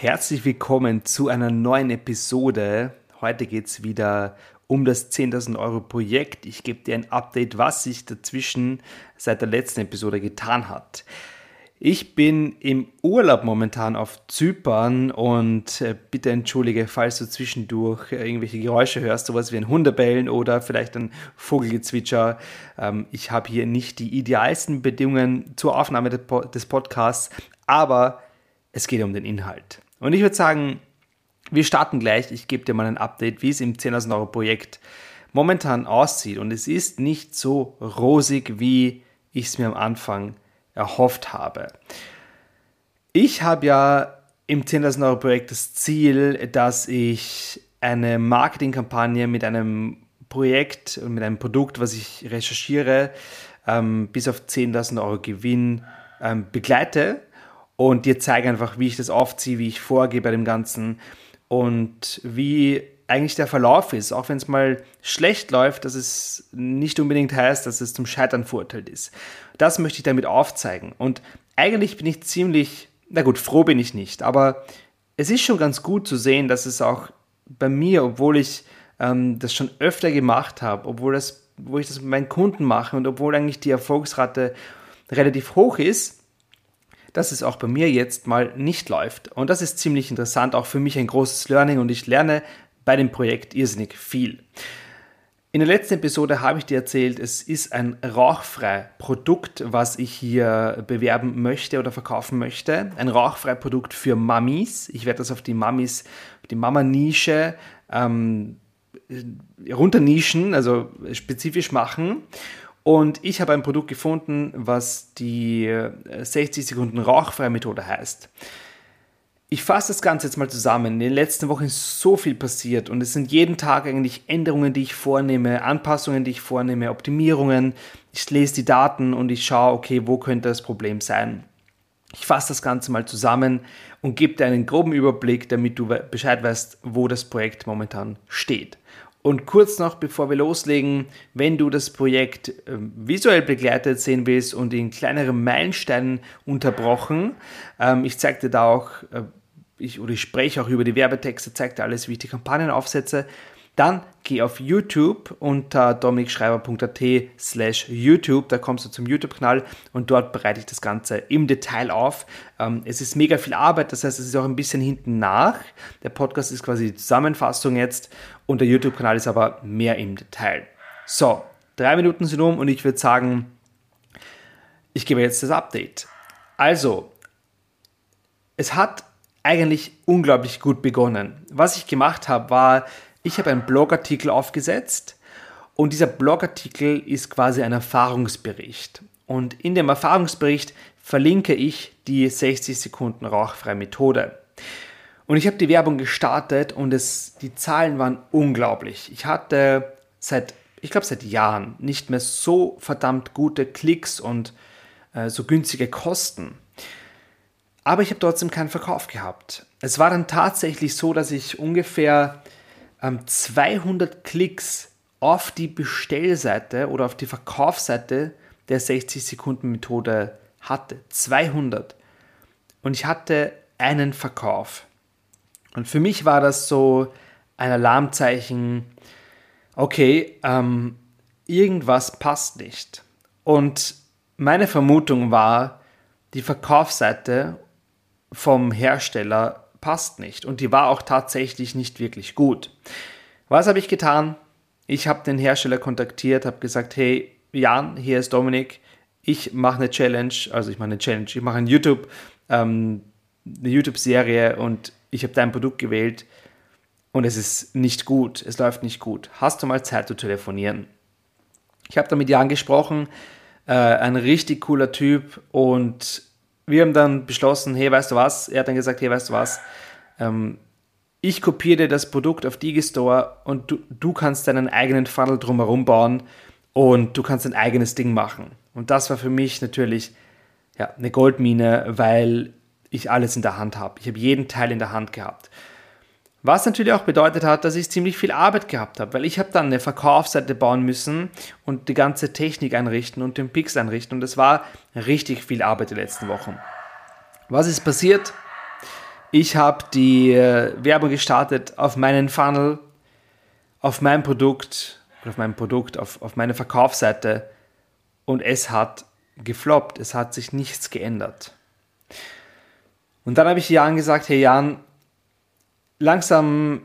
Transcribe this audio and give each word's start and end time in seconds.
Herzlich 0.00 0.46
willkommen 0.46 1.04
zu 1.04 1.28
einer 1.28 1.50
neuen 1.50 1.90
Episode. 1.90 2.94
Heute 3.20 3.44
geht 3.44 3.66
es 3.66 3.84
wieder 3.84 4.34
um 4.66 4.86
das 4.86 5.12
10.000 5.12 5.58
Euro 5.58 5.82
Projekt. 5.82 6.46
Ich 6.46 6.62
gebe 6.62 6.82
dir 6.82 6.94
ein 6.94 7.12
Update, 7.12 7.58
was 7.58 7.82
sich 7.82 8.06
dazwischen 8.06 8.80
seit 9.18 9.42
der 9.42 9.48
letzten 9.48 9.82
Episode 9.82 10.22
getan 10.22 10.70
hat. 10.70 11.04
Ich 11.78 12.14
bin 12.14 12.56
im 12.60 12.86
Urlaub 13.02 13.44
momentan 13.44 13.94
auf 13.94 14.26
Zypern 14.26 15.10
und 15.10 15.82
äh, 15.82 15.94
bitte 16.10 16.30
entschuldige, 16.30 16.88
falls 16.88 17.18
du 17.18 17.28
zwischendurch 17.28 18.10
irgendwelche 18.10 18.58
Geräusche 18.58 19.00
hörst, 19.00 19.26
sowas 19.26 19.52
wie 19.52 19.58
ein 19.58 19.68
Hundebellen 19.68 20.30
oder 20.30 20.62
vielleicht 20.62 20.96
ein 20.96 21.12
Vogelgezwitscher. 21.36 22.38
Ähm, 22.78 23.04
ich 23.10 23.32
habe 23.32 23.50
hier 23.50 23.66
nicht 23.66 23.98
die 23.98 24.16
idealsten 24.18 24.80
Bedingungen 24.80 25.52
zur 25.56 25.78
Aufnahme 25.78 26.08
des 26.08 26.64
Podcasts, 26.64 27.28
aber 27.66 28.22
es 28.72 28.86
geht 28.86 29.02
um 29.02 29.12
den 29.12 29.26
Inhalt. 29.26 29.82
Und 30.00 30.14
ich 30.14 30.22
würde 30.22 30.34
sagen, 30.34 30.80
wir 31.50 31.64
starten 31.64 32.00
gleich. 32.00 32.32
Ich 32.32 32.48
gebe 32.48 32.64
dir 32.64 32.74
mal 32.74 32.86
ein 32.86 32.98
Update, 32.98 33.42
wie 33.42 33.50
es 33.50 33.60
im 33.60 33.74
10.000 33.74 34.12
Euro 34.14 34.26
Projekt 34.26 34.80
momentan 35.32 35.86
aussieht. 35.86 36.38
Und 36.38 36.52
es 36.52 36.66
ist 36.66 36.98
nicht 36.98 37.34
so 37.34 37.76
rosig, 37.80 38.58
wie 38.58 39.02
ich 39.32 39.46
es 39.46 39.58
mir 39.58 39.66
am 39.66 39.74
Anfang 39.74 40.34
erhofft 40.74 41.32
habe. 41.32 41.68
Ich 43.12 43.42
habe 43.42 43.66
ja 43.66 44.18
im 44.46 44.64
10.000 44.64 45.06
Euro 45.06 45.16
Projekt 45.18 45.50
das 45.50 45.74
Ziel, 45.74 46.48
dass 46.48 46.88
ich 46.88 47.60
eine 47.80 48.18
Marketingkampagne 48.18 49.26
mit 49.26 49.44
einem 49.44 49.98
Projekt 50.28 50.98
und 50.98 51.14
mit 51.14 51.22
einem 51.22 51.38
Produkt, 51.38 51.80
was 51.80 51.92
ich 51.92 52.30
recherchiere, 52.30 53.10
ähm, 53.66 54.08
bis 54.08 54.28
auf 54.28 54.42
10.000 54.46 55.02
Euro 55.02 55.18
Gewinn 55.20 55.84
ähm, 56.20 56.46
begleite 56.50 57.20
und 57.80 58.04
dir 58.04 58.18
zeige 58.18 58.46
einfach, 58.46 58.78
wie 58.78 58.88
ich 58.88 58.96
das 58.96 59.08
aufziehe, 59.08 59.56
wie 59.56 59.68
ich 59.68 59.80
vorgehe 59.80 60.20
bei 60.20 60.30
dem 60.30 60.44
Ganzen 60.44 61.00
und 61.48 62.20
wie 62.22 62.82
eigentlich 63.06 63.36
der 63.36 63.46
Verlauf 63.46 63.94
ist. 63.94 64.12
Auch 64.12 64.28
wenn 64.28 64.36
es 64.36 64.48
mal 64.48 64.82
schlecht 65.00 65.50
läuft, 65.50 65.86
dass 65.86 65.94
es 65.94 66.50
nicht 66.52 67.00
unbedingt 67.00 67.32
heißt, 67.32 67.64
dass 67.64 67.80
es 67.80 67.94
zum 67.94 68.04
Scheitern 68.04 68.44
verurteilt 68.44 68.90
ist. 68.90 69.12
Das 69.56 69.78
möchte 69.78 69.96
ich 69.96 70.02
damit 70.02 70.26
aufzeigen. 70.26 70.92
Und 70.98 71.22
eigentlich 71.56 71.96
bin 71.96 72.04
ich 72.04 72.22
ziemlich, 72.22 72.90
na 73.08 73.22
gut, 73.22 73.38
froh 73.38 73.64
bin 73.64 73.78
ich 73.78 73.94
nicht, 73.94 74.22
aber 74.22 74.66
es 75.16 75.30
ist 75.30 75.40
schon 75.40 75.56
ganz 75.56 75.82
gut 75.82 76.06
zu 76.06 76.18
sehen, 76.18 76.48
dass 76.48 76.66
es 76.66 76.82
auch 76.82 77.08
bei 77.46 77.70
mir, 77.70 78.04
obwohl 78.04 78.36
ich 78.36 78.64
ähm, 78.98 79.38
das 79.38 79.54
schon 79.54 79.70
öfter 79.78 80.10
gemacht 80.10 80.60
habe, 80.60 80.86
obwohl 80.86 81.14
das, 81.14 81.48
wo 81.56 81.78
ich 81.78 81.86
das 81.86 82.02
mit 82.02 82.10
meinen 82.10 82.28
Kunden 82.28 82.64
mache 82.64 82.98
und 82.98 83.06
obwohl 83.06 83.34
eigentlich 83.34 83.58
die 83.58 83.70
Erfolgsrate 83.70 84.54
relativ 85.10 85.56
hoch 85.56 85.78
ist, 85.78 86.19
dass 87.12 87.32
es 87.32 87.42
auch 87.42 87.56
bei 87.56 87.68
mir 87.68 87.90
jetzt 87.90 88.26
mal 88.26 88.52
nicht 88.56 88.88
läuft. 88.88 89.32
Und 89.32 89.50
das 89.50 89.62
ist 89.62 89.78
ziemlich 89.78 90.10
interessant, 90.10 90.54
auch 90.54 90.66
für 90.66 90.80
mich 90.80 90.98
ein 90.98 91.06
großes 91.06 91.48
Learning 91.48 91.78
und 91.78 91.90
ich 91.90 92.06
lerne 92.06 92.42
bei 92.84 92.96
dem 92.96 93.10
Projekt 93.10 93.54
irrsinnig 93.54 93.96
viel. 93.96 94.42
In 95.52 95.58
der 95.58 95.66
letzten 95.66 95.94
Episode 95.94 96.40
habe 96.40 96.60
ich 96.60 96.66
dir 96.66 96.76
erzählt, 96.76 97.18
es 97.18 97.42
ist 97.42 97.72
ein 97.72 97.96
rauchfrei 98.04 98.88
Produkt, 98.98 99.64
was 99.66 99.98
ich 99.98 100.12
hier 100.12 100.84
bewerben 100.86 101.42
möchte 101.42 101.80
oder 101.80 101.90
verkaufen 101.90 102.38
möchte. 102.38 102.92
Ein 102.96 103.08
rauchfrei 103.08 103.56
Produkt 103.56 103.92
für 103.92 104.14
Mamis. 104.14 104.88
Ich 104.90 105.06
werde 105.06 105.18
das 105.18 105.32
auf 105.32 105.42
die 105.42 105.54
Mamis, 105.54 106.04
die 106.52 106.54
Mama-Nische 106.54 107.56
ähm, 107.90 108.60
runternischen, 109.68 110.54
also 110.54 110.92
spezifisch 111.12 111.72
machen. 111.72 112.22
Und 112.82 113.20
ich 113.22 113.40
habe 113.40 113.52
ein 113.52 113.62
Produkt 113.62 113.88
gefunden, 113.88 114.52
was 114.56 115.12
die 115.14 115.70
60 116.22 116.64
äh, 116.64 116.66
Sekunden 116.66 116.98
rauchfreie 116.98 117.50
Methode 117.50 117.86
heißt. 117.86 118.28
Ich 119.52 119.64
fasse 119.64 119.88
das 119.88 120.00
Ganze 120.00 120.28
jetzt 120.28 120.36
mal 120.36 120.48
zusammen. 120.48 120.94
In 120.94 121.00
den 121.00 121.12
letzten 121.12 121.48
Wochen 121.48 121.64
ist 121.64 122.00
so 122.00 122.16
viel 122.16 122.36
passiert 122.36 122.88
und 122.88 123.02
es 123.02 123.12
sind 123.12 123.32
jeden 123.32 123.56
Tag 123.56 123.86
eigentlich 123.86 124.22
Änderungen, 124.28 124.72
die 124.72 124.82
ich 124.82 124.94
vornehme, 124.94 125.62
Anpassungen, 125.62 126.22
die 126.22 126.30
ich 126.30 126.40
vornehme, 126.40 126.90
Optimierungen. 126.90 127.74
Ich 128.12 128.30
lese 128.30 128.54
die 128.54 128.64
Daten 128.64 129.12
und 129.12 129.28
ich 129.30 129.44
schaue, 129.44 129.72
okay, 129.72 130.02
wo 130.06 130.18
könnte 130.18 130.48
das 130.48 130.62
Problem 130.62 131.00
sein. 131.00 131.44
Ich 132.12 132.26
fasse 132.26 132.48
das 132.48 132.62
Ganze 132.62 132.92
mal 132.92 133.06
zusammen 133.06 133.60
und 134.02 134.14
gebe 134.14 134.34
dir 134.34 134.46
einen 134.46 134.66
groben 134.66 134.92
Überblick, 134.92 135.48
damit 135.48 135.78
du 135.78 135.86
Bescheid 135.86 136.42
weißt, 136.42 136.78
wo 136.84 137.08
das 137.08 137.24
Projekt 137.24 137.66
momentan 137.66 138.18
steht. 138.28 138.78
Und 139.22 139.44
kurz 139.44 139.78
noch, 139.78 139.96
bevor 139.96 140.30
wir 140.30 140.36
loslegen, 140.36 141.06
wenn 141.34 141.58
du 141.58 141.68
das 141.68 141.90
Projekt 141.90 142.48
äh, 142.48 142.78
visuell 142.96 143.42
begleitet 143.42 144.00
sehen 144.00 144.26
willst 144.26 144.54
und 144.54 144.72
in 144.72 144.90
kleineren 144.90 145.44
Meilensteinen 145.44 146.20
unterbrochen, 146.46 147.34
ähm, 147.78 148.04
ich 148.04 148.18
zeige 148.18 148.40
dir 148.40 148.50
da 148.50 148.64
auch, 148.64 148.90
äh, 149.12 149.24
ich, 149.76 150.00
oder 150.00 150.12
ich 150.12 150.22
spreche 150.22 150.62
auch 150.62 150.68
über 150.68 150.84
die 150.84 150.94
Werbetexte, 150.94 151.52
zeige 151.52 151.74
dir 151.74 151.82
alles, 151.82 152.08
wie 152.08 152.12
ich 152.12 152.18
die 152.18 152.28
Kampagnen 152.28 152.70
aufsetze, 152.70 153.26
dann 153.76 154.02
geh 154.24 154.42
auf 154.42 154.60
YouTube 154.60 155.36
unter 155.38 155.94
dominikschreiber.at 155.94 157.00
slash 157.38 157.88
YouTube, 157.88 158.48
da 158.48 158.58
kommst 158.58 158.84
du 158.84 158.90
zum 158.90 159.06
YouTube-Kanal 159.06 159.64
und 159.92 160.10
dort 160.10 160.32
bereite 160.32 160.60
ich 160.60 160.66
das 160.66 160.80
Ganze 160.80 161.18
im 161.18 161.46
Detail 161.46 161.90
auf. 161.90 162.26
Ähm, 162.58 162.82
es 162.84 163.00
ist 163.00 163.16
mega 163.16 163.38
viel 163.38 163.54
Arbeit, 163.54 163.92
das 163.92 164.04
heißt, 164.04 164.18
es 164.18 164.26
ist 164.26 164.36
auch 164.36 164.44
ein 164.44 164.56
bisschen 164.56 164.80
hinten 164.80 165.18
nach. 165.18 165.56
Der 166.02 166.10
Podcast 166.10 166.52
ist 166.52 166.62
quasi 166.62 166.86
die 166.86 166.94
Zusammenfassung 166.94 167.76
jetzt 167.76 168.14
und 168.46 168.60
der 168.60 168.68
YouTube-Kanal 168.68 169.16
ist 169.16 169.26
aber 169.26 169.60
mehr 169.62 169.96
im 169.96 170.16
Detail. 170.16 170.66
So, 171.06 171.42
drei 171.76 171.96
Minuten 171.96 172.26
sind 172.26 172.40
um 172.40 172.58
und 172.58 172.68
ich 172.68 172.84
würde 172.84 172.98
sagen, 172.98 173.50
ich 174.92 175.06
gebe 175.06 175.20
jetzt 175.20 175.42
das 175.42 175.50
Update. 175.50 176.06
Also, 176.56 177.10
es 178.56 178.74
hat 178.74 179.04
eigentlich 179.42 179.92
unglaublich 180.04 180.60
gut 180.60 180.82
begonnen. 180.82 181.46
Was 181.50 181.76
ich 181.76 181.86
gemacht 181.86 182.28
habe, 182.28 182.50
war, 182.50 182.84
ich 183.22 183.38
habe 183.38 183.50
einen 183.50 183.66
Blogartikel 183.66 184.30
aufgesetzt 184.30 185.16
und 185.74 185.92
dieser 185.92 186.06
Blogartikel 186.06 186.98
ist 186.98 187.30
quasi 187.30 187.62
ein 187.62 187.72
Erfahrungsbericht. 187.72 189.02
Und 189.26 189.54
in 189.60 189.74
dem 189.74 189.88
Erfahrungsbericht 189.88 190.74
verlinke 191.02 191.54
ich 191.54 191.94
die 192.06 192.28
60 192.28 192.78
Sekunden 192.78 193.26
rauchfreie 193.26 193.74
Methode. 193.74 194.38
Und 195.26 195.36
ich 195.36 195.46
habe 195.46 195.56
die 195.56 195.68
Werbung 195.68 195.96
gestartet 195.96 196.72
und 196.72 196.92
es, 196.92 197.36
die 197.40 197.54
Zahlen 197.54 197.98
waren 197.98 198.18
unglaublich. 198.32 199.10
Ich 199.12 199.26
hatte 199.26 199.92
seit, 200.18 200.54
ich 200.80 200.90
glaube 200.90 201.06
seit 201.06 201.22
Jahren 201.22 201.76
nicht 201.78 202.10
mehr 202.10 202.20
so 202.20 202.76
verdammt 202.80 203.32
gute 203.32 203.64
Klicks 203.64 204.18
und 204.18 204.52
äh, 205.14 205.30
so 205.30 205.44
günstige 205.44 205.88
Kosten. 205.88 206.58
Aber 207.84 208.02
ich 208.02 208.10
habe 208.10 208.20
trotzdem 208.20 208.50
keinen 208.50 208.68
Verkauf 208.68 209.06
gehabt. 209.06 209.66
Es 209.80 209.98
war 209.98 210.10
dann 210.10 210.26
tatsächlich 210.26 210.96
so, 210.96 211.12
dass 211.12 211.30
ich 211.30 211.58
ungefähr 211.58 212.42
ähm, 213.02 213.26
200 213.26 214.24
Klicks 214.24 214.90
auf 215.20 215.50
die 215.50 215.68
Bestellseite 215.68 216.88
oder 216.88 217.04
auf 217.04 217.16
die 217.16 217.26
Verkaufsseite 217.26 218.34
der 218.68 218.80
60 218.80 219.24
Sekunden 219.24 219.70
Methode 219.70 220.38
hatte. 220.60 221.00
200. 221.08 221.94
Und 222.82 222.94
ich 222.94 223.04
hatte 223.04 223.52
einen 223.78 224.12
Verkauf. 224.12 224.86
Und 225.74 225.88
für 225.88 226.00
mich 226.00 226.24
war 226.24 226.40
das 226.40 226.68
so 226.68 227.12
ein 227.56 227.70
Alarmzeichen, 227.70 228.86
okay, 229.76 230.38
ähm, 230.42 230.96
irgendwas 231.46 232.18
passt 232.18 232.56
nicht. 232.56 233.04
Und 233.44 233.94
meine 234.36 234.66
Vermutung 234.66 235.30
war, 235.30 235.80
die 236.34 236.42
Verkaufsseite 236.42 237.58
vom 238.32 238.72
Hersteller 238.72 239.69
passt 239.80 240.18
nicht. 240.18 240.44
Und 240.44 240.60
die 240.60 240.72
war 240.72 240.88
auch 240.88 241.02
tatsächlich 241.02 241.74
nicht 241.74 242.00
wirklich 242.00 242.34
gut. 242.34 242.70
Was 243.48 243.66
habe 243.66 243.78
ich 243.78 243.88
getan? 243.88 244.36
Ich 244.86 245.08
habe 245.08 245.24
den 245.24 245.38
Hersteller 245.38 245.78
kontaktiert, 245.78 246.46
habe 246.46 246.58
gesagt, 246.58 246.96
hey 246.96 247.30
Jan, 247.52 247.96
hier 247.96 248.18
ist 248.18 248.32
Dominik, 248.32 248.80
ich 249.22 249.52
mache 249.52 249.76
eine 249.76 249.90
Challenge, 249.90 250.34
also 250.52 250.70
ich 250.70 250.78
mache 250.78 250.86
eine 250.86 250.98
Challenge, 250.98 251.26
ich 251.26 251.42
mache 251.42 251.58
ein 251.58 251.66
YouTube, 251.66 252.08
ähm, 252.48 253.02
eine 253.46 253.68
YouTube-Serie 253.68 254.56
und 254.56 254.92
ich 255.10 255.22
habe 255.24 255.34
dein 255.34 255.52
Produkt 255.52 255.78
gewählt 255.78 256.26
und 257.12 257.24
es 257.24 257.36
ist 257.36 257.74
nicht 257.74 258.04
gut, 258.04 258.42
es 258.42 258.58
läuft 258.58 258.82
nicht 258.82 259.00
gut. 259.00 259.30
Hast 259.40 259.62
du 259.62 259.66
mal 259.66 259.84
Zeit 259.84 260.08
zu 260.08 260.14
telefonieren? 260.14 260.86
Ich 261.88 261.98
habe 261.98 262.08
da 262.08 262.16
mit 262.16 262.28
Jan 262.28 262.48
gesprochen, 262.48 263.08
äh, 263.66 263.72
ein 263.72 264.16
richtig 264.16 264.60
cooler 264.60 264.92
Typ 264.92 265.40
und 265.50 266.22
wir 266.70 266.82
haben 266.82 266.92
dann 266.92 267.26
beschlossen, 267.26 267.74
hey, 267.74 267.90
weißt 267.90 268.10
du 268.10 268.16
was? 268.16 268.48
Er 268.48 268.60
hat 268.60 268.68
dann 268.68 268.74
gesagt, 268.74 269.00
hey, 269.00 269.10
weißt 269.10 269.28
du 269.28 269.32
was? 269.32 269.60
Ähm, 270.18 270.58
ich 271.20 271.42
kopiere 271.42 271.76
dir 271.76 271.88
das 271.88 272.10
Produkt 272.10 272.46
auf 272.46 272.56
Digistore 272.56 273.36
und 273.44 273.70
du, 273.70 273.78
du 273.90 274.12
kannst 274.12 274.48
deinen 274.48 274.68
eigenen 274.68 275.06
Funnel 275.06 275.38
drumherum 275.38 275.84
bauen 275.84 276.22
und 276.72 277.16
du 277.16 277.22
kannst 277.22 277.44
dein 277.44 277.54
eigenes 277.54 277.94
Ding 277.94 278.14
machen. 278.14 278.52
Und 278.74 278.90
das 278.90 279.10
war 279.10 279.16
für 279.16 279.30
mich 279.30 279.60
natürlich 279.60 280.14
ja, 280.78 280.90
eine 280.96 281.10
Goldmine, 281.10 281.84
weil 281.88 282.54
ich 282.88 283.10
alles 283.10 283.36
in 283.36 283.42
der 283.42 283.58
Hand 283.58 283.78
habe. 283.78 284.00
Ich 284.00 284.08
habe 284.08 284.18
jeden 284.18 284.48
Teil 284.48 284.72
in 284.72 284.78
der 284.78 284.92
Hand 284.92 285.12
gehabt. 285.12 285.50
Was 286.42 286.64
natürlich 286.64 286.94
auch 286.94 287.02
bedeutet 287.02 287.44
hat, 287.44 287.64
dass 287.64 287.76
ich 287.76 287.90
ziemlich 287.90 288.16
viel 288.16 288.30
Arbeit 288.30 288.68
gehabt 288.68 288.98
habe, 288.98 289.12
weil 289.12 289.26
ich 289.26 289.38
habe 289.38 289.50
dann 289.52 289.66
eine 289.66 289.78
Verkaufsseite 289.78 290.54
bauen 290.54 290.82
müssen 290.82 291.30
und 291.66 291.88
die 291.88 291.94
ganze 291.94 292.32
Technik 292.32 292.74
einrichten 292.74 293.22
und 293.22 293.36
den 293.36 293.50
Pix 293.50 293.76
einrichten 293.76 294.16
und 294.16 294.20
das 294.22 294.38
war 294.38 294.64
richtig 294.94 295.44
viel 295.44 295.62
Arbeit 295.62 295.90
die 295.90 295.96
letzten 295.96 296.28
Wochen. 296.28 296.58
Was 297.50 297.66
ist 297.66 297.80
passiert? 297.80 298.32
Ich 299.32 299.56
habe 299.56 299.84
die 299.92 300.32
äh, 300.32 300.72
Werbung 300.82 301.10
gestartet 301.10 301.74
auf 301.76 301.96
meinen 301.96 302.30
Funnel, 302.30 302.78
auf 303.80 304.00
mein 304.00 304.22
Produkt, 304.22 305.00
auf 305.26 305.36
mein 305.36 305.54
Produkt, 305.54 305.98
auf, 305.98 306.22
auf 306.22 306.36
meine 306.36 306.54
Verkaufsseite 306.54 307.50
und 308.24 308.40
es 308.40 308.70
hat 308.70 309.04
gefloppt, 309.36 309.98
es 309.98 310.14
hat 310.14 310.32
sich 310.32 310.54
nichts 310.54 310.88
geändert. 310.88 311.52
Und 313.24 313.36
dann 313.36 313.46
habe 313.46 313.58
ich 313.58 313.68
Jan 313.68 313.96
gesagt, 313.96 314.28
hey 314.28 314.40
Jan, 314.40 314.80
langsam 316.00 316.82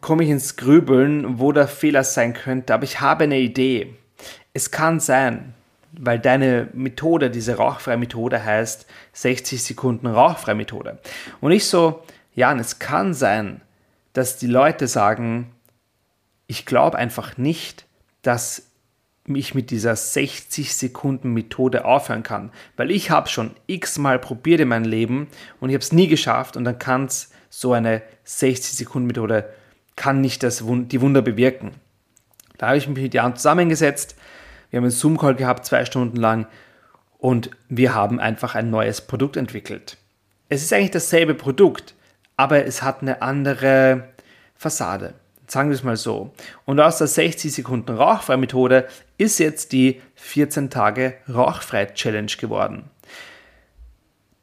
komme 0.00 0.24
ich 0.24 0.30
ins 0.30 0.56
Grübeln, 0.56 1.38
wo 1.38 1.52
der 1.52 1.68
Fehler 1.68 2.02
sein 2.02 2.34
könnte, 2.34 2.74
aber 2.74 2.84
ich 2.84 3.00
habe 3.00 3.24
eine 3.24 3.38
Idee. 3.38 3.94
Es 4.52 4.70
kann 4.70 4.98
sein, 4.98 5.54
weil 5.92 6.18
deine 6.18 6.68
Methode, 6.72 7.30
diese 7.30 7.56
rauchfreie 7.56 7.98
Methode 7.98 8.42
heißt 8.42 8.86
60 9.12 9.62
Sekunden 9.62 10.06
rauchfreie 10.06 10.54
Methode. 10.54 10.98
Und 11.40 11.52
ich 11.52 11.66
so, 11.66 12.02
Jan, 12.34 12.58
es 12.58 12.78
kann 12.78 13.14
sein, 13.14 13.60
dass 14.14 14.38
die 14.38 14.46
Leute 14.46 14.88
sagen, 14.88 15.52
ich 16.46 16.66
glaube 16.66 16.98
einfach 16.98 17.36
nicht, 17.36 17.86
dass 18.22 18.70
ich 19.26 19.54
mit 19.54 19.70
dieser 19.70 19.96
60 19.96 20.74
Sekunden 20.74 21.32
Methode 21.32 21.84
aufhören 21.84 22.22
kann, 22.22 22.52
weil 22.76 22.90
ich 22.90 23.10
habe 23.10 23.28
schon 23.28 23.54
x-mal 23.66 24.18
probiert 24.18 24.60
in 24.60 24.68
meinem 24.68 24.84
Leben 24.84 25.28
und 25.60 25.70
ich 25.70 25.74
habe 25.74 25.82
es 25.82 25.92
nie 25.92 26.08
geschafft 26.08 26.56
und 26.56 26.64
dann 26.64 26.78
kann 26.78 27.06
es 27.06 27.30
so 27.60 27.72
eine 27.72 28.02
60-Sekunden-Methode 28.26 29.48
kann 29.94 30.20
nicht 30.20 30.42
das, 30.42 30.64
die 30.66 31.00
Wunder 31.00 31.22
bewirken. 31.22 31.70
Da 32.58 32.68
habe 32.68 32.78
ich 32.78 32.88
mich 32.88 33.00
mit 33.00 33.14
Jan 33.14 33.36
zusammengesetzt. 33.36 34.16
Wir 34.70 34.78
haben 34.78 34.84
einen 34.84 34.90
Zoom-Call 34.90 35.36
gehabt, 35.36 35.64
zwei 35.64 35.84
Stunden 35.84 36.16
lang, 36.16 36.46
und 37.18 37.50
wir 37.68 37.94
haben 37.94 38.18
einfach 38.18 38.56
ein 38.56 38.70
neues 38.70 39.00
Produkt 39.00 39.36
entwickelt. 39.36 39.98
Es 40.48 40.62
ist 40.62 40.72
eigentlich 40.72 40.90
dasselbe 40.90 41.34
Produkt, 41.34 41.94
aber 42.36 42.66
es 42.66 42.82
hat 42.82 43.02
eine 43.02 43.22
andere 43.22 44.08
Fassade. 44.56 45.14
Sagen 45.46 45.68
wir 45.68 45.76
es 45.76 45.84
mal 45.84 45.96
so. 45.96 46.32
Und 46.64 46.80
aus 46.80 46.98
der 46.98 47.06
60 47.06 47.52
Sekunden 47.52 47.92
Rauchfrei 47.92 48.36
Methode 48.36 48.88
ist 49.16 49.38
jetzt 49.38 49.72
die 49.72 50.02
14 50.16 50.70
Tage 50.70 51.14
Rauchfrei 51.32 51.86
Challenge 51.86 52.32
geworden. 52.38 52.90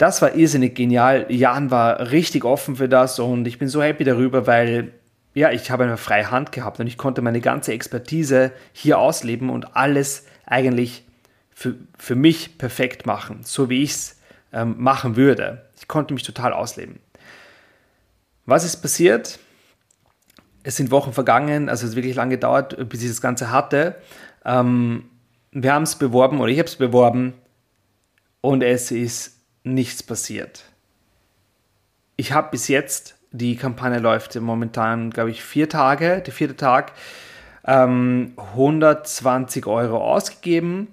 Das 0.01 0.19
war 0.23 0.33
irrsinnig 0.33 0.73
genial. 0.73 1.27
Jan 1.29 1.69
war 1.69 2.09
richtig 2.09 2.43
offen 2.43 2.77
für 2.77 2.89
das 2.89 3.19
und 3.19 3.45
ich 3.45 3.59
bin 3.59 3.67
so 3.67 3.83
happy 3.83 4.03
darüber, 4.03 4.47
weil 4.47 4.93
ja, 5.35 5.51
ich 5.51 5.69
habe 5.69 5.83
eine 5.83 5.95
freie 5.95 6.31
Hand 6.31 6.51
gehabt 6.51 6.79
und 6.79 6.87
ich 6.87 6.97
konnte 6.97 7.21
meine 7.21 7.39
ganze 7.39 7.71
Expertise 7.71 8.51
hier 8.73 8.97
ausleben 8.97 9.51
und 9.51 9.75
alles 9.75 10.25
eigentlich 10.47 11.03
für, 11.51 11.75
für 11.99 12.15
mich 12.15 12.57
perfekt 12.57 13.05
machen, 13.05 13.41
so 13.43 13.69
wie 13.69 13.83
ich 13.83 13.91
es 13.91 14.19
ähm, 14.51 14.73
machen 14.79 15.17
würde. 15.17 15.69
Ich 15.77 15.87
konnte 15.87 16.15
mich 16.15 16.23
total 16.23 16.51
ausleben. 16.51 16.97
Was 18.47 18.63
ist 18.63 18.77
passiert? 18.77 19.37
Es 20.63 20.77
sind 20.77 20.89
Wochen 20.89 21.13
vergangen, 21.13 21.69
also 21.69 21.85
es 21.85 21.91
hat 21.91 21.95
wirklich 21.95 22.15
lange 22.15 22.37
gedauert, 22.37 22.89
bis 22.89 23.03
ich 23.03 23.09
das 23.09 23.21
Ganze 23.21 23.51
hatte. 23.51 23.97
Ähm, 24.45 25.11
wir 25.51 25.71
haben 25.71 25.83
es 25.83 25.95
beworben 25.95 26.39
oder 26.41 26.51
ich 26.51 26.57
habe 26.57 26.69
es 26.69 26.75
beworben 26.75 27.35
und 28.41 28.63
es 28.63 28.89
ist 28.89 29.40
nichts 29.63 30.03
passiert. 30.03 30.63
Ich 32.15 32.31
habe 32.31 32.51
bis 32.51 32.67
jetzt, 32.67 33.15
die 33.31 33.55
Kampagne 33.55 33.99
läuft 33.99 34.35
momentan, 34.35 35.09
glaube 35.09 35.31
ich, 35.31 35.43
vier 35.43 35.69
Tage, 35.69 36.21
der 36.21 36.33
vierte 36.33 36.55
Tag, 36.55 36.93
ähm, 37.65 38.33
120 38.37 39.65
Euro 39.65 39.97
ausgegeben 39.97 40.87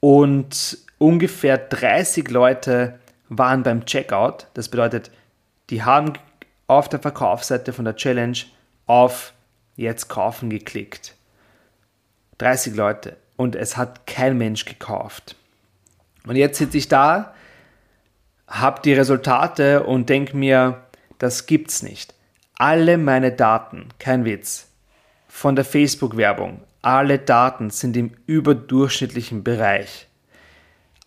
und 0.00 0.78
ungefähr 0.98 1.58
30 1.58 2.30
Leute 2.30 2.98
waren 3.28 3.62
beim 3.62 3.86
Checkout. 3.86 4.46
Das 4.54 4.68
bedeutet, 4.68 5.10
die 5.70 5.82
haben 5.82 6.14
auf 6.66 6.88
der 6.88 7.00
Verkaufsseite 7.00 7.72
von 7.72 7.84
der 7.84 7.96
Challenge 7.96 8.38
auf 8.86 9.32
Jetzt 9.76 10.08
kaufen 10.08 10.50
geklickt. 10.50 11.14
30 12.38 12.74
Leute 12.74 13.16
und 13.36 13.56
es 13.56 13.76
hat 13.76 14.06
kein 14.06 14.36
Mensch 14.36 14.66
gekauft. 14.66 15.36
Und 16.26 16.36
jetzt 16.36 16.58
sitze 16.58 16.76
ich 16.76 16.88
da 16.88 17.34
habe 18.50 18.82
die 18.84 18.92
Resultate 18.92 19.84
und 19.84 20.08
denke 20.08 20.36
mir, 20.36 20.82
das 21.18 21.46
gibt's 21.46 21.82
nicht. 21.82 22.14
Alle 22.56 22.98
meine 22.98 23.32
Daten, 23.32 23.88
kein 23.98 24.24
Witz, 24.24 24.68
von 25.28 25.54
der 25.56 25.64
Facebook-Werbung, 25.64 26.60
alle 26.82 27.18
Daten 27.18 27.70
sind 27.70 27.96
im 27.96 28.10
überdurchschnittlichen 28.26 29.44
Bereich. 29.44 30.08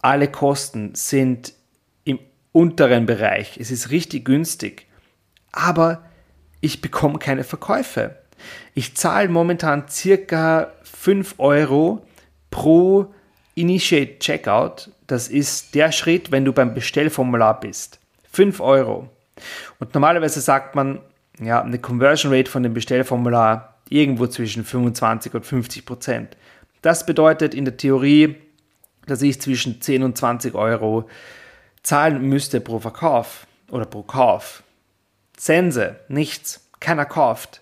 Alle 0.01 0.29
Kosten 0.29 0.95
sind 0.95 1.53
im 2.05 2.19
unteren 2.51 3.05
Bereich. 3.05 3.57
Es 3.59 3.71
ist 3.71 3.89
richtig 3.89 4.25
günstig. 4.25 4.87
Aber 5.51 6.05
ich 6.61 6.81
bekomme 6.81 7.19
keine 7.19 7.43
Verkäufe. 7.43 8.17
Ich 8.73 8.95
zahle 8.95 9.29
momentan 9.29 9.87
circa 9.89 10.71
5 10.83 11.35
Euro 11.37 12.05
pro 12.51 13.13
Initiate 13.55 14.19
Checkout, 14.19 14.89
das 15.13 15.27
ist 15.27 15.75
der 15.75 15.91
Schritt, 15.91 16.31
wenn 16.31 16.43
du 16.43 16.53
beim 16.53 16.73
Bestellformular 16.73 17.59
bist. 17.59 17.99
5 18.31 18.59
Euro. 18.59 19.09
Und 19.79 19.93
normalerweise 19.93 20.41
sagt 20.41 20.73
man, 20.73 21.01
ja, 21.39 21.61
eine 21.61 21.77
Conversion 21.77 22.33
Rate 22.33 22.49
von 22.49 22.63
dem 22.63 22.73
Bestellformular 22.73 23.75
irgendwo 23.89 24.25
zwischen 24.25 24.65
25 24.65 25.35
und 25.35 25.45
50 25.45 25.85
Prozent. 25.85 26.37
Das 26.81 27.05
bedeutet 27.05 27.53
in 27.53 27.63
der 27.63 27.77
Theorie, 27.77 28.37
dass 29.05 29.21
ich 29.21 29.39
zwischen 29.39 29.81
10 29.81 30.01
und 30.01 30.17
20 30.17 30.55
Euro 30.55 31.07
zahlen 31.83 32.27
müsste 32.27 32.59
pro 32.59 32.79
Verkauf 32.79 33.45
oder 33.69 33.85
pro 33.85 34.01
Kauf. 34.01 34.63
Sense, 35.37 35.95
nichts, 36.07 36.67
keiner 36.79 37.05
kauft. 37.05 37.61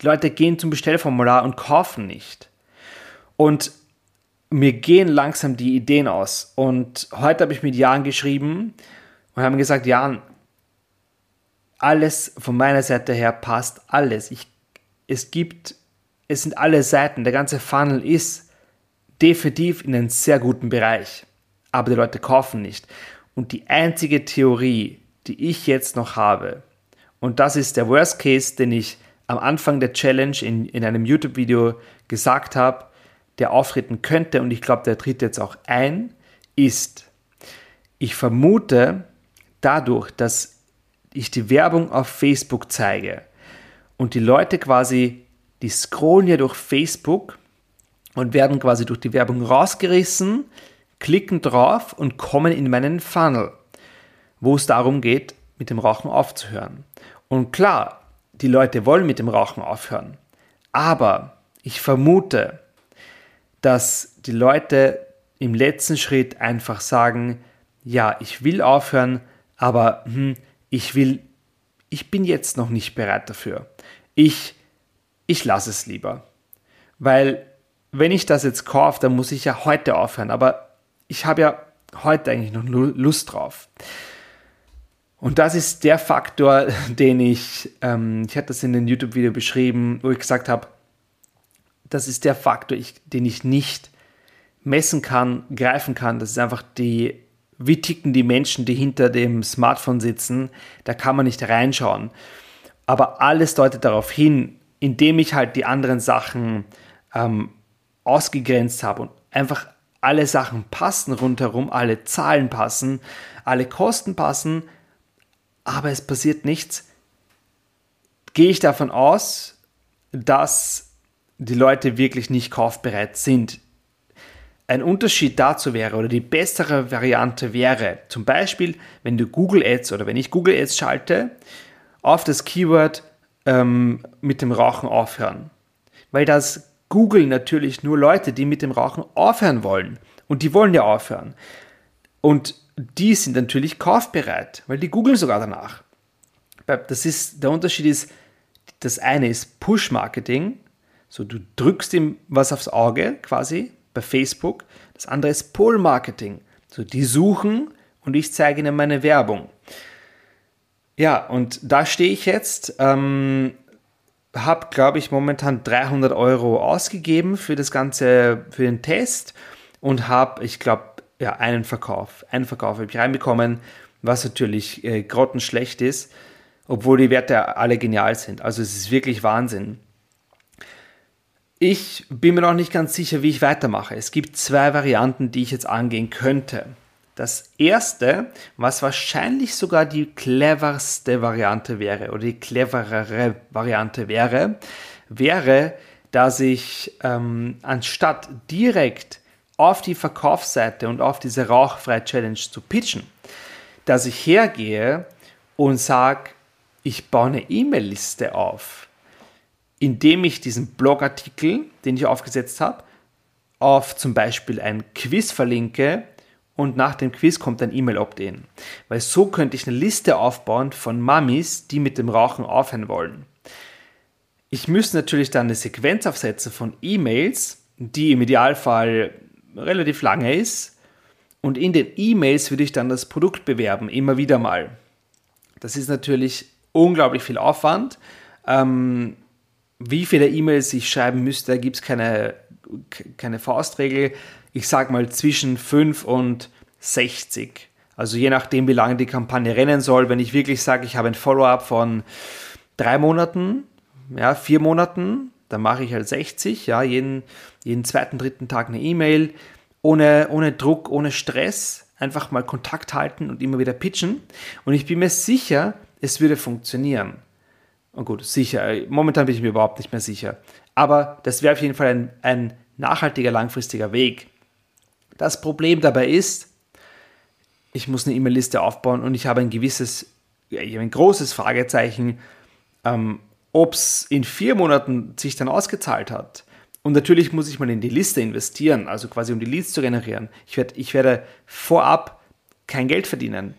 Die 0.00 0.06
Leute 0.06 0.30
gehen 0.30 0.60
zum 0.60 0.70
Bestellformular 0.70 1.42
und 1.42 1.56
kaufen 1.56 2.06
nicht. 2.06 2.48
Und 3.36 3.72
mir 4.54 4.72
gehen 4.72 5.08
langsam 5.08 5.56
die 5.56 5.74
Ideen 5.74 6.06
aus. 6.06 6.52
Und 6.54 7.08
heute 7.12 7.42
habe 7.42 7.52
ich 7.52 7.64
mit 7.64 7.74
Jan 7.74 8.04
geschrieben 8.04 8.74
und 9.34 9.42
haben 9.42 9.58
gesagt, 9.58 9.84
Jan, 9.84 10.22
alles 11.78 12.32
von 12.38 12.56
meiner 12.56 12.84
Seite 12.84 13.12
her 13.12 13.32
passt, 13.32 13.82
alles. 13.88 14.30
Ich, 14.30 14.46
es 15.08 15.32
gibt, 15.32 15.74
es 16.28 16.44
sind 16.44 16.56
alle 16.56 16.84
Seiten, 16.84 17.24
der 17.24 17.32
ganze 17.32 17.58
Funnel 17.58 18.06
ist 18.06 18.48
definitiv 19.20 19.84
in 19.84 19.92
einem 19.92 20.08
sehr 20.08 20.38
guten 20.38 20.68
Bereich. 20.68 21.26
Aber 21.72 21.90
die 21.90 21.96
Leute 21.96 22.20
kaufen 22.20 22.62
nicht. 22.62 22.86
Und 23.34 23.50
die 23.50 23.66
einzige 23.68 24.24
Theorie, 24.24 25.00
die 25.26 25.50
ich 25.50 25.66
jetzt 25.66 25.96
noch 25.96 26.14
habe, 26.14 26.62
und 27.18 27.40
das 27.40 27.56
ist 27.56 27.76
der 27.76 27.88
Worst 27.88 28.20
Case, 28.20 28.54
den 28.54 28.70
ich 28.70 28.98
am 29.26 29.38
Anfang 29.38 29.80
der 29.80 29.94
Challenge 29.94 30.36
in, 30.42 30.66
in 30.66 30.84
einem 30.84 31.06
YouTube-Video 31.06 31.74
gesagt 32.06 32.54
habe, 32.54 32.86
der 33.38 33.52
auftreten 33.52 34.02
könnte, 34.02 34.42
und 34.42 34.50
ich 34.50 34.60
glaube, 34.60 34.82
der 34.84 34.98
tritt 34.98 35.22
jetzt 35.22 35.38
auch 35.38 35.56
ein, 35.66 36.14
ist, 36.56 37.10
ich 37.98 38.14
vermute, 38.14 39.04
dadurch, 39.60 40.10
dass 40.10 40.60
ich 41.12 41.30
die 41.30 41.48
Werbung 41.50 41.90
auf 41.90 42.08
Facebook 42.08 42.70
zeige 42.70 43.22
und 43.96 44.14
die 44.14 44.20
Leute 44.20 44.58
quasi, 44.58 45.24
die 45.62 45.68
scrollen 45.68 46.28
ja 46.28 46.36
durch 46.36 46.54
Facebook 46.54 47.38
und 48.14 48.34
werden 48.34 48.58
quasi 48.58 48.84
durch 48.84 49.00
die 49.00 49.12
Werbung 49.12 49.42
rausgerissen, 49.42 50.44
klicken 50.98 51.40
drauf 51.40 51.92
und 51.92 52.16
kommen 52.16 52.52
in 52.52 52.68
meinen 52.68 53.00
Funnel, 53.00 53.52
wo 54.40 54.56
es 54.56 54.66
darum 54.66 55.00
geht, 55.00 55.34
mit 55.58 55.70
dem 55.70 55.78
Rauchen 55.78 56.10
aufzuhören. 56.10 56.84
Und 57.28 57.52
klar, 57.52 58.00
die 58.32 58.48
Leute 58.48 58.84
wollen 58.86 59.06
mit 59.06 59.18
dem 59.18 59.28
Rauchen 59.28 59.62
aufhören, 59.62 60.16
aber 60.72 61.38
ich 61.62 61.80
vermute, 61.80 62.60
dass 63.64 64.16
die 64.18 64.32
Leute 64.32 65.06
im 65.38 65.54
letzten 65.54 65.96
Schritt 65.96 66.40
einfach 66.40 66.80
sagen, 66.80 67.42
ja, 67.82 68.16
ich 68.20 68.44
will 68.44 68.62
aufhören, 68.62 69.20
aber 69.56 70.04
hm, 70.04 70.36
ich 70.70 70.94
will, 70.94 71.20
ich 71.88 72.10
bin 72.10 72.24
jetzt 72.24 72.56
noch 72.56 72.68
nicht 72.68 72.94
bereit 72.94 73.30
dafür. 73.30 73.66
Ich, 74.14 74.54
ich 75.26 75.44
lasse 75.44 75.70
es 75.70 75.86
lieber. 75.86 76.26
Weil 76.98 77.46
wenn 77.92 78.10
ich 78.10 78.26
das 78.26 78.42
jetzt 78.42 78.64
kaufe, 78.64 79.00
dann 79.00 79.14
muss 79.14 79.32
ich 79.32 79.44
ja 79.44 79.64
heute 79.64 79.96
aufhören. 79.96 80.30
Aber 80.30 80.70
ich 81.08 81.26
habe 81.26 81.42
ja 81.42 81.62
heute 82.02 82.30
eigentlich 82.30 82.52
noch 82.52 82.64
Lust 82.64 83.32
drauf. 83.32 83.68
Und 85.18 85.38
das 85.38 85.54
ist 85.54 85.84
der 85.84 85.98
Faktor, 85.98 86.66
den 86.88 87.20
ich, 87.20 87.70
ähm, 87.80 88.26
ich 88.28 88.36
hatte 88.36 88.48
das 88.48 88.62
in 88.62 88.72
dem 88.72 88.86
YouTube-Video 88.86 89.32
beschrieben, 89.32 90.00
wo 90.02 90.10
ich 90.10 90.18
gesagt 90.18 90.48
habe, 90.48 90.68
das 91.94 92.08
ist 92.08 92.24
der 92.24 92.34
Faktor, 92.34 92.76
ich, 92.76 92.94
den 93.06 93.24
ich 93.24 93.44
nicht 93.44 93.90
messen 94.64 95.00
kann, 95.00 95.44
greifen 95.54 95.94
kann. 95.94 96.18
Das 96.18 96.32
ist 96.32 96.38
einfach 96.38 96.62
die, 96.76 97.22
wie 97.56 97.80
ticken 97.80 98.12
die 98.12 98.24
Menschen, 98.24 98.64
die 98.64 98.74
hinter 98.74 99.10
dem 99.10 99.44
Smartphone 99.44 100.00
sitzen. 100.00 100.50
Da 100.82 100.92
kann 100.92 101.14
man 101.14 101.24
nicht 101.24 101.48
reinschauen. 101.48 102.10
Aber 102.84 103.22
alles 103.22 103.54
deutet 103.54 103.84
darauf 103.84 104.10
hin, 104.10 104.58
indem 104.80 105.20
ich 105.20 105.34
halt 105.34 105.54
die 105.54 105.64
anderen 105.64 106.00
Sachen 106.00 106.64
ähm, 107.14 107.50
ausgegrenzt 108.02 108.82
habe 108.82 109.02
und 109.02 109.10
einfach 109.30 109.68
alle 110.00 110.26
Sachen 110.26 110.64
passen 110.64 111.12
rundherum, 111.12 111.70
alle 111.70 112.02
Zahlen 112.02 112.50
passen, 112.50 113.00
alle 113.44 113.66
Kosten 113.68 114.16
passen, 114.16 114.64
aber 115.62 115.90
es 115.90 116.04
passiert 116.04 116.44
nichts, 116.44 116.88
gehe 118.34 118.50
ich 118.50 118.58
davon 118.58 118.90
aus, 118.90 119.58
dass 120.10 120.83
die 121.38 121.54
Leute 121.54 121.96
wirklich 121.96 122.30
nicht 122.30 122.50
kaufbereit 122.50 123.16
sind. 123.16 123.60
Ein 124.66 124.82
Unterschied 124.82 125.38
dazu 125.38 125.74
wäre 125.74 125.96
oder 125.96 126.08
die 126.08 126.20
bessere 126.20 126.90
Variante 126.90 127.52
wäre, 127.52 127.98
zum 128.08 128.24
Beispiel, 128.24 128.76
wenn 129.02 129.18
du 129.18 129.26
Google 129.26 129.62
Ads 129.64 129.92
oder 129.92 130.06
wenn 130.06 130.16
ich 130.16 130.30
Google 130.30 130.56
Ads 130.58 130.76
schalte, 130.76 131.30
auf 132.02 132.24
das 132.24 132.44
Keyword 132.44 133.02
ähm, 133.46 134.04
mit 134.20 134.40
dem 134.40 134.52
Rauchen 134.52 134.88
aufhören. 134.88 135.50
Weil 136.12 136.24
das 136.24 136.70
Google 136.88 137.26
natürlich 137.26 137.82
nur 137.82 137.98
Leute, 137.98 138.32
die 138.32 138.46
mit 138.46 138.62
dem 138.62 138.70
Rauchen 138.70 139.04
aufhören 139.14 139.64
wollen. 139.64 139.98
Und 140.28 140.42
die 140.42 140.54
wollen 140.54 140.72
ja 140.72 140.82
aufhören. 140.82 141.34
Und 142.20 142.54
die 142.76 143.14
sind 143.14 143.36
natürlich 143.36 143.78
kaufbereit, 143.78 144.62
weil 144.66 144.78
die 144.78 144.88
googeln 144.88 145.16
sogar 145.16 145.40
danach. 145.40 145.82
Das 146.66 147.04
ist, 147.04 147.42
der 147.42 147.50
Unterschied 147.50 147.86
ist, 147.86 148.10
das 148.80 148.98
eine 148.98 149.28
ist 149.28 149.60
Push-Marketing, 149.60 150.58
so 151.14 151.22
du 151.22 151.38
drückst 151.54 151.94
ihm 151.94 152.18
was 152.26 152.52
aufs 152.52 152.66
Auge 152.66 153.14
quasi 153.22 153.70
bei 153.92 154.00
Facebook. 154.00 154.64
Das 154.94 155.06
andere 155.06 155.30
ist 155.30 155.52
Pull-Marketing, 155.52 156.40
so 156.66 156.82
die 156.82 157.04
suchen 157.04 157.72
und 158.00 158.16
ich 158.16 158.32
zeige 158.32 158.58
ihnen 158.58 158.74
meine 158.74 159.04
Werbung. 159.04 159.48
Ja, 160.96 161.24
und 161.24 161.60
da 161.62 161.86
stehe 161.86 162.10
ich 162.10 162.26
jetzt, 162.26 162.74
ähm, 162.80 163.54
habe, 164.34 164.66
glaube 164.72 164.98
ich, 164.98 165.12
momentan 165.12 165.62
300 165.62 166.10
Euro 166.10 166.60
ausgegeben 166.60 167.36
für 167.36 167.54
das 167.54 167.70
Ganze, 167.70 168.46
für 168.50 168.64
den 168.64 168.82
Test 168.82 169.34
und 169.80 170.08
habe, 170.08 170.44
ich 170.44 170.58
glaube, 170.58 170.82
ja, 171.20 171.36
einen 171.36 171.62
Verkauf. 171.62 172.26
Einen 172.32 172.44
Verkauf 172.44 172.78
habe 172.78 172.90
ich 172.90 172.96
reinbekommen, 172.96 173.60
was 174.02 174.24
natürlich 174.24 174.82
äh, 174.82 175.04
grottenschlecht 175.04 175.80
ist, 175.80 176.10
obwohl 176.66 176.98
die 176.98 177.10
Werte 177.10 177.56
alle 177.56 177.78
genial 177.78 178.16
sind. 178.16 178.42
Also 178.42 178.62
es 178.62 178.74
ist 178.74 178.90
wirklich 178.90 179.22
Wahnsinn. 179.22 179.78
Ich 181.66 182.04
bin 182.10 182.34
mir 182.34 182.42
noch 182.42 182.52
nicht 182.52 182.70
ganz 182.70 182.92
sicher, 182.92 183.22
wie 183.22 183.30
ich 183.30 183.40
weitermache. 183.40 183.96
Es 183.96 184.10
gibt 184.10 184.36
zwei 184.36 184.74
Varianten, 184.74 185.30
die 185.30 185.40
ich 185.40 185.50
jetzt 185.50 185.66
angehen 185.66 186.10
könnte. 186.10 186.66
Das 187.14 187.52
erste, 187.56 188.26
was 188.58 188.82
wahrscheinlich 188.82 189.54
sogar 189.54 189.86
die 189.86 190.04
cleverste 190.04 191.22
Variante 191.22 191.78
wäre 191.78 192.10
oder 192.10 192.18
die 192.18 192.38
cleverere 192.38 193.36
Variante 193.48 194.08
wäre, 194.08 194.56
wäre, 195.08 195.72
dass 196.10 196.38
ich 196.38 196.98
ähm, 197.02 197.56
anstatt 197.62 198.28
direkt 198.50 199.20
auf 199.56 199.80
die 199.80 199.94
Verkaufsseite 199.94 200.86
und 200.86 201.00
auf 201.00 201.18
diese 201.18 201.48
Rauchfrei-Challenge 201.48 202.34
zu 202.34 202.60
pitchen, 202.60 203.04
dass 203.86 204.04
ich 204.04 204.26
hergehe 204.26 205.06
und 205.56 205.78
sage, 205.78 206.28
ich 206.82 207.08
baue 207.08 207.28
eine 207.28 207.50
E-Mail-Liste 207.50 208.34
auf, 208.34 208.83
indem 209.84 210.24
ich 210.24 210.40
diesen 210.40 210.68
Blogartikel, 210.68 211.66
den 211.84 211.98
ich 211.98 212.06
aufgesetzt 212.06 212.62
habe, 212.62 212.82
auf 213.58 213.94
zum 213.94 214.14
Beispiel 214.14 214.58
ein 214.58 214.82
Quiz 214.94 215.30
verlinke 215.30 216.04
und 216.56 216.74
nach 216.74 216.94
dem 216.94 217.12
Quiz 217.12 217.38
kommt 217.38 217.60
ein 217.60 217.74
E-Mail-Opt-in. 217.74 218.44
Weil 218.88 219.02
so 219.02 219.26
könnte 219.26 219.56
ich 219.56 219.68
eine 219.68 219.76
Liste 219.76 220.16
aufbauen 220.16 220.72
von 220.72 221.02
Mamis, 221.02 221.66
die 221.66 221.80
mit 221.80 221.98
dem 221.98 222.08
Rauchen 222.08 222.46
aufhören 222.46 222.88
wollen. 222.88 223.26
Ich 224.48 224.68
müsste 224.68 224.96
natürlich 224.96 225.28
dann 225.28 225.48
eine 225.48 225.54
Sequenz 225.54 226.06
aufsetzen 226.06 226.50
von 226.50 226.72
E-Mails, 226.80 227.62
die 227.76 228.12
im 228.12 228.22
Idealfall 228.22 229.12
relativ 229.54 230.00
lange 230.00 230.34
ist. 230.34 230.78
Und 231.42 231.58
in 231.58 231.74
den 231.74 231.88
E-Mails 231.96 232.50
würde 232.50 232.62
ich 232.62 232.72
dann 232.72 232.88
das 232.88 233.04
Produkt 233.04 233.44
bewerben, 233.44 233.90
immer 233.90 234.16
wieder 234.16 234.38
mal. 234.38 234.78
Das 235.60 235.76
ist 235.76 235.90
natürlich 235.90 236.46
unglaublich 236.72 237.22
viel 237.22 237.36
Aufwand. 237.36 237.98
Ähm, 238.46 239.16
wie 239.78 240.06
viele 240.06 240.28
E-Mails 240.28 240.72
ich 240.72 240.88
schreiben 240.88 241.22
müsste, 241.24 241.58
gibt 241.58 241.76
es 241.76 241.82
keine, 241.82 242.34
keine 243.16 243.38
Faustregel. 243.38 244.12
Ich 244.52 244.68
sage 244.68 244.92
mal 244.92 245.08
zwischen 245.10 245.56
5 245.56 246.04
und 246.04 246.50
60. 246.80 247.68
Also 247.96 248.16
je 248.16 248.30
nachdem, 248.30 248.68
wie 248.68 248.72
lange 248.72 248.96
die 248.96 249.06
Kampagne 249.06 249.56
rennen 249.56 249.80
soll. 249.80 250.08
Wenn 250.08 250.18
ich 250.18 250.32
wirklich 250.32 250.62
sage, 250.62 250.86
ich 250.86 250.96
habe 250.96 251.08
ein 251.08 251.14
Follow-up 251.14 251.62
von 251.62 252.02
drei 252.76 252.98
Monaten, 252.98 253.64
ja, 254.14 254.34
vier 254.34 254.60
Monaten, 254.60 255.30
dann 255.48 255.62
mache 255.62 255.84
ich 255.84 255.92
halt 255.92 256.08
60, 256.08 256.66
ja, 256.66 256.82
jeden, 256.82 257.22
jeden 257.64 257.84
zweiten, 257.84 258.18
dritten 258.18 258.48
Tag 258.48 258.68
eine 258.68 258.80
E-Mail, 258.80 259.32
ohne, 259.82 260.28
ohne 260.30 260.52
Druck, 260.52 260.90
ohne 260.90 261.12
Stress, 261.12 261.86
einfach 261.98 262.30
mal 262.30 262.42
Kontakt 262.42 262.94
halten 262.94 263.30
und 263.30 263.42
immer 263.42 263.58
wieder 263.58 263.72
pitchen. 263.72 264.20
Und 264.64 264.74
ich 264.74 264.86
bin 264.86 264.98
mir 264.98 265.10
sicher, 265.10 265.74
es 266.00 266.20
würde 266.20 266.36
funktionieren. 266.36 267.16
Und 267.94 268.06
gut, 268.06 268.24
sicher, 268.24 268.72
momentan 268.88 269.26
bin 269.26 269.34
ich 269.34 269.42
mir 269.42 269.48
überhaupt 269.48 269.78
nicht 269.78 269.92
mehr 269.92 270.00
sicher. 270.00 270.38
Aber 270.74 271.20
das 271.22 271.42
wäre 271.42 271.52
auf 271.52 271.62
jeden 271.62 271.74
Fall 271.74 271.86
ein, 271.86 272.10
ein 272.22 272.54
nachhaltiger, 272.76 273.30
langfristiger 273.30 273.92
Weg. 273.92 274.28
Das 275.16 275.40
Problem 275.40 275.80
dabei 275.80 276.08
ist, 276.08 276.48
ich 277.72 277.88
muss 277.88 278.06
eine 278.06 278.16
E-Mail-Liste 278.16 278.60
aufbauen 278.60 279.02
und 279.02 279.14
ich 279.14 279.26
habe 279.26 279.40
ein 279.40 279.50
gewisses, 279.50 280.12
ein 280.50 280.90
großes 280.90 281.32
Fragezeichen, 281.32 282.18
ähm, 282.84 283.20
ob 283.52 283.74
es 283.74 284.06
in 284.08 284.24
vier 284.24 284.56
Monaten 284.56 285.14
sich 285.16 285.36
dann 285.36 285.48
ausgezahlt 285.48 286.10
hat. 286.10 286.44
Und 286.82 286.92
natürlich 286.92 287.32
muss 287.32 287.48
ich 287.48 287.60
mal 287.60 287.70
in 287.70 287.80
die 287.80 287.88
Liste 287.88 288.20
investieren, 288.20 288.88
also 288.88 289.08
quasi 289.08 289.32
um 289.32 289.40
die 289.40 289.46
Leads 289.46 289.72
zu 289.72 289.80
generieren. 289.80 290.28
Ich, 290.46 290.56
werd, 290.56 290.76
ich 290.76 290.92
werde 290.94 291.22
vorab 291.46 292.20
kein 292.66 292.88
Geld 292.88 293.06
verdienen. 293.06 293.54